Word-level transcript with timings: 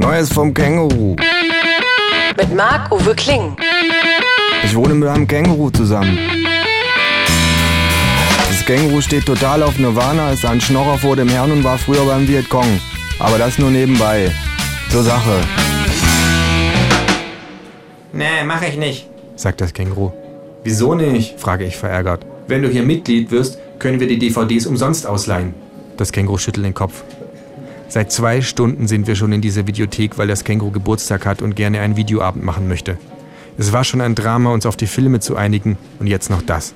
Neues 0.00 0.32
vom 0.32 0.54
Känguru. 0.54 1.14
Mit 2.38 2.54
Marc-Uwe 2.54 3.14
Kling. 3.14 3.54
Ich 4.64 4.74
wohne 4.74 4.94
mit 4.94 5.06
einem 5.10 5.26
Känguru 5.26 5.68
zusammen. 5.70 6.16
Das 8.48 8.64
Känguru 8.64 9.02
steht 9.02 9.26
total 9.26 9.62
auf 9.62 9.78
Nirvana, 9.78 10.32
ist 10.32 10.46
ein 10.46 10.58
Schnorrer 10.58 10.96
vor 10.96 11.16
dem 11.16 11.28
Herrn 11.28 11.52
und 11.52 11.62
war 11.64 11.76
früher 11.76 12.04
beim 12.06 12.26
Vietcong. 12.26 12.80
Aber 13.18 13.36
das 13.36 13.58
nur 13.58 13.70
nebenbei. 13.70 14.30
Zur 14.90 15.02
Sache, 15.02 15.40
Nee, 18.12 18.42
mach 18.46 18.62
ich 18.62 18.76
nicht. 18.78 19.06
sagt 19.36 19.60
das 19.60 19.74
Känguru. 19.74 20.12
Wieso 20.64 20.94
nicht? 20.94 21.38
Frage 21.38 21.64
ich 21.66 21.76
verärgert. 21.76 22.24
Wenn 22.48 22.62
du 22.62 22.68
hier 22.70 22.84
Mitglied 22.84 23.30
wirst, 23.30 23.58
können 23.78 24.00
wir 24.00 24.08
die 24.08 24.18
DVDs 24.18 24.64
umsonst 24.66 25.06
ausleihen. 25.06 25.54
Das 25.98 26.10
Känguru 26.10 26.38
schüttelt 26.38 26.64
den 26.64 26.74
Kopf. 26.74 27.02
Seit 27.90 28.12
zwei 28.12 28.40
Stunden 28.40 28.86
sind 28.86 29.08
wir 29.08 29.16
schon 29.16 29.32
in 29.32 29.40
dieser 29.40 29.66
Videothek, 29.66 30.16
weil 30.16 30.28
das 30.28 30.44
Känguru 30.44 30.70
Geburtstag 30.70 31.26
hat 31.26 31.42
und 31.42 31.56
gerne 31.56 31.80
einen 31.80 31.96
Videoabend 31.96 32.44
machen 32.44 32.68
möchte. 32.68 32.98
Es 33.58 33.72
war 33.72 33.82
schon 33.82 34.00
ein 34.00 34.14
Drama, 34.14 34.52
uns 34.52 34.64
auf 34.64 34.76
die 34.76 34.86
Filme 34.86 35.18
zu 35.18 35.34
einigen 35.34 35.76
und 35.98 36.06
jetzt 36.06 36.30
noch 36.30 36.40
das, 36.40 36.72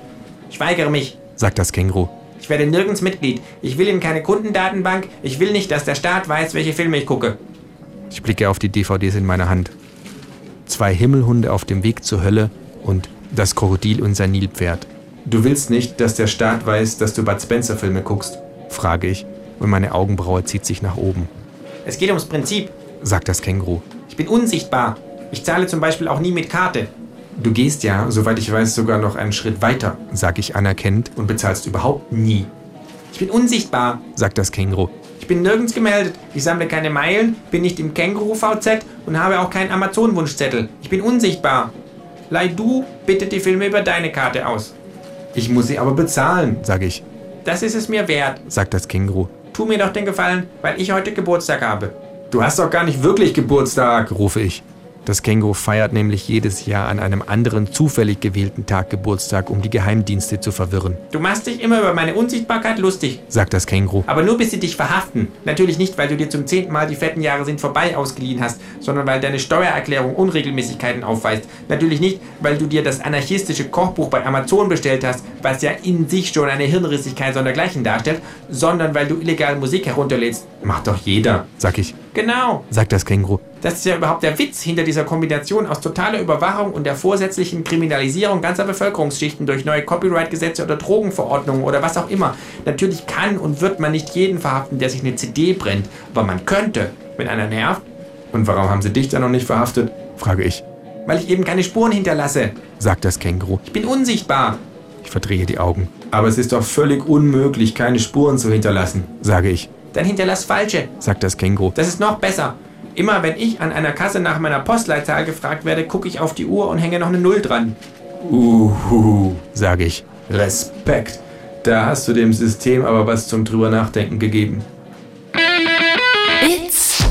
Ich 0.49 0.59
weigere 0.59 0.89
mich. 0.89 1.17
sagt 1.37 1.57
das 1.57 1.71
Känguru. 1.71 2.09
Ich 2.41 2.49
werde 2.49 2.67
nirgends 2.67 3.01
Mitglied. 3.01 3.41
Ich 3.61 3.77
will 3.77 3.87
in 3.87 4.01
keine 4.01 4.21
Kundendatenbank. 4.23 5.07
Ich 5.23 5.39
will 5.39 5.53
nicht, 5.53 5.71
dass 5.71 5.85
der 5.85 5.95
Staat 5.95 6.27
weiß, 6.27 6.53
welche 6.53 6.73
Filme 6.73 6.97
ich 6.97 7.05
gucke. 7.05 7.37
Ich 8.11 8.21
blicke 8.21 8.49
auf 8.49 8.59
die 8.59 8.69
DVDs 8.69 9.15
in 9.15 9.25
meiner 9.25 9.47
Hand. 9.47 9.71
Zwei 10.65 10.93
Himmelhunde 10.93 11.53
auf 11.53 11.63
dem 11.63 11.81
Weg 11.83 12.03
zur 12.03 12.23
Hölle 12.25 12.49
und 12.83 13.07
das 13.33 13.55
Krokodil 13.55 14.03
und 14.03 14.15
sein 14.15 14.31
Nilpferd, 14.31 14.85
Du 15.27 15.43
willst 15.43 15.71
nicht, 15.71 15.99
dass 16.01 16.13
der 16.13 16.27
Staat 16.27 16.67
weiß, 16.67 16.97
dass 16.99 17.13
du 17.15 17.23
Bud 17.23 17.41
Spencer 17.41 17.77
Filme 17.77 18.03
guckst. 18.03 18.37
frage 18.69 19.07
ich 19.07 19.25
und 19.59 19.69
meine 19.69 19.93
Augenbraue 19.93 20.43
zieht 20.43 20.65
sich 20.65 20.81
nach 20.81 20.97
oben, 20.97 21.27
Es 21.85 21.97
geht 21.97 22.09
ums 22.09 22.25
Prinzip. 22.25 22.69
sagt 23.03 23.27
das 23.27 23.41
Känguru. 23.41 23.81
Ich 24.09 24.15
bin 24.15 24.27
unsichtbar. 24.27 24.97
Ich 25.31 25.43
zahle 25.43 25.67
zum 25.67 25.79
Beispiel 25.79 26.07
auch 26.07 26.19
nie 26.19 26.31
mit 26.31 26.49
Karte. 26.49 26.87
Du 27.41 27.51
gehst 27.51 27.83
ja, 27.83 28.05
soweit 28.09 28.39
ich 28.39 28.51
weiß, 28.51 28.73
sogar 28.75 28.97
noch 28.99 29.15
einen 29.15 29.33
Schritt 29.33 29.61
weiter 29.61 29.97
Sag 30.13 30.39
ich 30.39 30.55
anerkennend, 30.55 31.11
und 31.17 31.27
bezahlst 31.27 31.65
überhaupt 31.65 32.11
nie. 32.11 32.45
Ich 33.11 33.19
bin 33.19 33.29
unsichtbar. 33.29 33.99
sagt 34.15 34.37
das 34.37 34.51
Känguru. 34.51 34.87
Ich 35.19 35.27
bin 35.27 35.41
nirgends 35.41 35.73
gemeldet. 35.73 36.13
Ich 36.33 36.43
sammle 36.43 36.67
keine 36.67 36.89
Meilen, 36.89 37.35
bin 37.51 37.61
nicht 37.63 37.79
im 37.79 37.93
Känguru-VZ 37.93 38.85
und 39.05 39.19
habe 39.19 39.39
auch 39.39 39.49
keinen 39.49 39.71
Amazon-Wunschzettel. 39.71 40.69
Ich 40.81 40.89
bin 40.89 41.01
unsichtbar. 41.01 41.71
Leih 42.29 42.47
du 42.49 42.85
bitte 43.05 43.25
die 43.25 43.39
Filme 43.39 43.67
über 43.67 43.81
deine 43.81 44.11
Karte 44.11 44.47
aus. 44.47 44.73
Ich 45.33 45.49
muss 45.49 45.67
sie 45.67 45.77
aber 45.79 45.91
bezahlen. 45.93 46.57
Sage 46.63 46.85
ich, 46.85 47.03
Das 47.43 47.61
ist 47.63 47.75
es 47.75 47.89
mir 47.89 48.07
wert. 48.07 48.39
sagt 48.47 48.73
das 48.73 48.87
Känguru. 48.87 49.27
Tu 49.55 49.65
mir 49.65 49.77
doch 49.77 49.93
den 49.93 50.03
Gefallen, 50.03 50.47
weil 50.61 50.81
ich 50.81 50.91
heute 50.91 51.13
Geburtstag 51.13 51.61
habe. 51.61 51.93
Du 52.29 52.43
hast 52.43 52.59
doch 52.59 52.69
gar 52.69 52.83
nicht 52.83 53.03
wirklich 53.03 53.33
Geburtstag. 53.33 54.11
rufe 54.11 54.41
ich. 54.41 54.61
Das 55.05 55.21
Känguru 55.21 55.53
feiert 55.53 55.93
nämlich 55.93 56.27
jedes 56.27 56.65
Jahr 56.65 56.87
an 56.87 56.99
einem 56.99 57.21
anderen 57.21 57.71
zufällig 57.71 58.21
gewählten 58.21 58.65
Tag 58.65 58.89
Geburtstag, 58.89 59.51
um 59.51 59.61
die 59.61 59.69
Geheimdienste 59.69 60.39
zu 60.39 60.51
verwirren, 60.51 60.97
Du 61.11 61.19
machst 61.19 61.45
dich 61.45 61.61
immer 61.61 61.79
über 61.79 61.93
meine 61.93 62.15
Unsichtbarkeit 62.15 62.79
lustig. 62.79 63.19
sagt 63.27 63.53
das 63.53 63.67
Känguru. 63.67 64.03
Aber 64.07 64.23
nur 64.23 64.37
bis 64.37 64.51
sie 64.51 64.59
dich 64.59 64.75
verhaften. 64.75 65.27
Natürlich 65.45 65.77
nicht, 65.77 65.97
weil 65.99 66.07
du 66.07 66.17
dir 66.17 66.29
zum 66.29 66.47
zehnten 66.47 66.73
Mal 66.73 66.87
die 66.87 66.95
fetten 66.95 67.21
Jahre 67.21 67.45
sind 67.45 67.61
vorbei 67.61 67.95
ausgeliehen 67.95 68.41
hast, 68.41 68.59
sondern 68.79 69.05
weil 69.05 69.19
deine 69.21 69.37
Steuererklärung 69.39 70.15
Unregelmäßigkeiten 70.15 71.03
aufweist. 71.03 71.43
Natürlich 71.69 71.99
nicht, 72.01 72.19
weil 72.41 72.57
du 72.57 72.65
dir 72.65 72.83
das 72.83 72.99
anarchistische 72.99 73.65
Kochbuch 73.65 74.09
bei 74.09 74.25
Amazon 74.25 74.69
bestellt 74.69 75.03
hast, 75.03 75.23
was 75.43 75.61
ja 75.61 75.71
in 75.83 76.09
sich 76.09 76.29
schon 76.29 76.49
eine 76.49 76.63
Hirnrissigkeit 76.63 77.35
sondergleichen 77.35 77.83
darstellt, 77.83 78.21
sondern 78.49 78.95
weil 78.95 79.07
du 79.07 79.19
illegal 79.21 79.55
Musik 79.55 79.85
herunterlädst. 79.85 80.45
Macht 80.63 80.87
doch 80.87 80.97
jeder. 80.97 81.45
Sag 81.57 81.77
ich, 81.77 81.93
Genau. 82.15 82.63
sagt 82.71 82.91
das 82.91 83.05
Känguru. 83.05 83.39
Das 83.61 83.73
ist 83.75 83.85
ja 83.85 83.95
überhaupt 83.97 84.23
der 84.23 84.37
Witz 84.39 84.61
hinter 84.61 84.83
dieser 84.83 85.03
Kombination 85.03 85.67
aus 85.67 85.81
totaler 85.81 86.19
Überwachung 86.21 86.71
und 86.73 86.85
der 86.85 86.95
vorsätzlichen 86.95 87.63
Kriminalisierung 87.63 88.41
ganzer 88.41 88.63
Bevölkerungsschichten 88.65 89.45
durch 89.45 89.65
neue 89.65 89.83
Copyright-Gesetze 89.83 90.63
oder 90.63 90.77
Drogenverordnungen 90.77 91.63
oder 91.63 91.81
was 91.83 91.97
auch 91.97 92.09
immer. 92.09 92.35
Natürlich 92.65 93.05
kann 93.05 93.37
und 93.37 93.61
wird 93.61 93.79
man 93.79 93.91
nicht 93.91 94.09
jeden 94.15 94.39
verhaften, 94.39 94.79
der 94.79 94.89
sich 94.89 95.01
eine 95.01 95.15
CD 95.15 95.53
brennt, 95.53 95.87
aber 96.13 96.23
man 96.23 96.45
könnte, 96.45 96.89
wenn 97.17 97.27
einer 97.27 97.47
nervt, 97.47 97.81
Und 98.31 98.47
warum 98.47 98.69
haben 98.69 98.81
sie 98.81 98.89
dich 98.91 99.09
dann 99.09 99.21
noch 99.21 99.29
nicht 99.29 99.45
verhaftet? 99.45 99.91
Frage 100.17 100.43
ich, 100.43 100.63
weil 101.05 101.19
ich 101.19 101.29
eben 101.29 101.43
keine 101.43 101.63
Spuren 101.63 101.91
hinterlasse. 101.91 102.51
sagt 102.79 103.05
das 103.05 103.19
Känguru. 103.19 103.59
Ich 103.65 103.71
bin 103.73 103.85
unsichtbar. 103.85 104.57
Ich 105.03 105.11
verdrehe 105.11 105.45
die 105.45 105.59
Augen, 105.59 105.87
Aber 106.11 106.27
es 106.27 106.37
ist 106.37 106.51
doch 106.51 106.63
völlig 106.63 107.07
unmöglich, 107.07 107.75
keine 107.75 107.99
Spuren 107.99 108.37
zu 108.37 108.51
hinterlassen. 108.51 109.03
sage 109.21 109.49
ich, 109.49 109.69
dann 109.95 110.05
hinterlass 110.05 110.43
falsche, 110.43 110.89
sagt 110.99 111.23
das 111.23 111.37
Känguru. 111.37 111.71
Das 111.73 111.87
ist 111.87 111.99
noch 111.99 112.19
besser. 112.19 112.55
Immer 112.95 113.23
wenn 113.23 113.35
ich 113.37 113.59
an 113.59 113.71
einer 113.71 113.91
Kasse 113.91 114.19
nach 114.19 114.39
meiner 114.39 114.59
Postleitzahl 114.59 115.25
gefragt 115.25 115.65
werde, 115.65 115.85
gucke 115.85 116.07
ich 116.07 116.19
auf 116.19 116.33
die 116.33 116.45
Uhr 116.45 116.69
und 116.69 116.77
hänge 116.77 116.99
noch 116.99 117.07
eine 117.07 117.17
Null 117.17 117.41
dran. 117.41 117.75
Uhu, 118.29 119.35
sage 119.53 119.85
ich. 119.85 120.05
Respekt. 120.29 121.19
Da 121.63 121.87
hast 121.87 122.07
du 122.07 122.13
dem 122.13 122.31
System 122.31 122.85
aber 122.85 123.07
was 123.07 123.27
zum 123.27 123.43
drüber 123.43 123.69
nachdenken 123.69 124.19
gegeben. 124.19 124.63
It's 126.41 127.03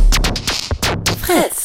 Fritz. 1.20 1.63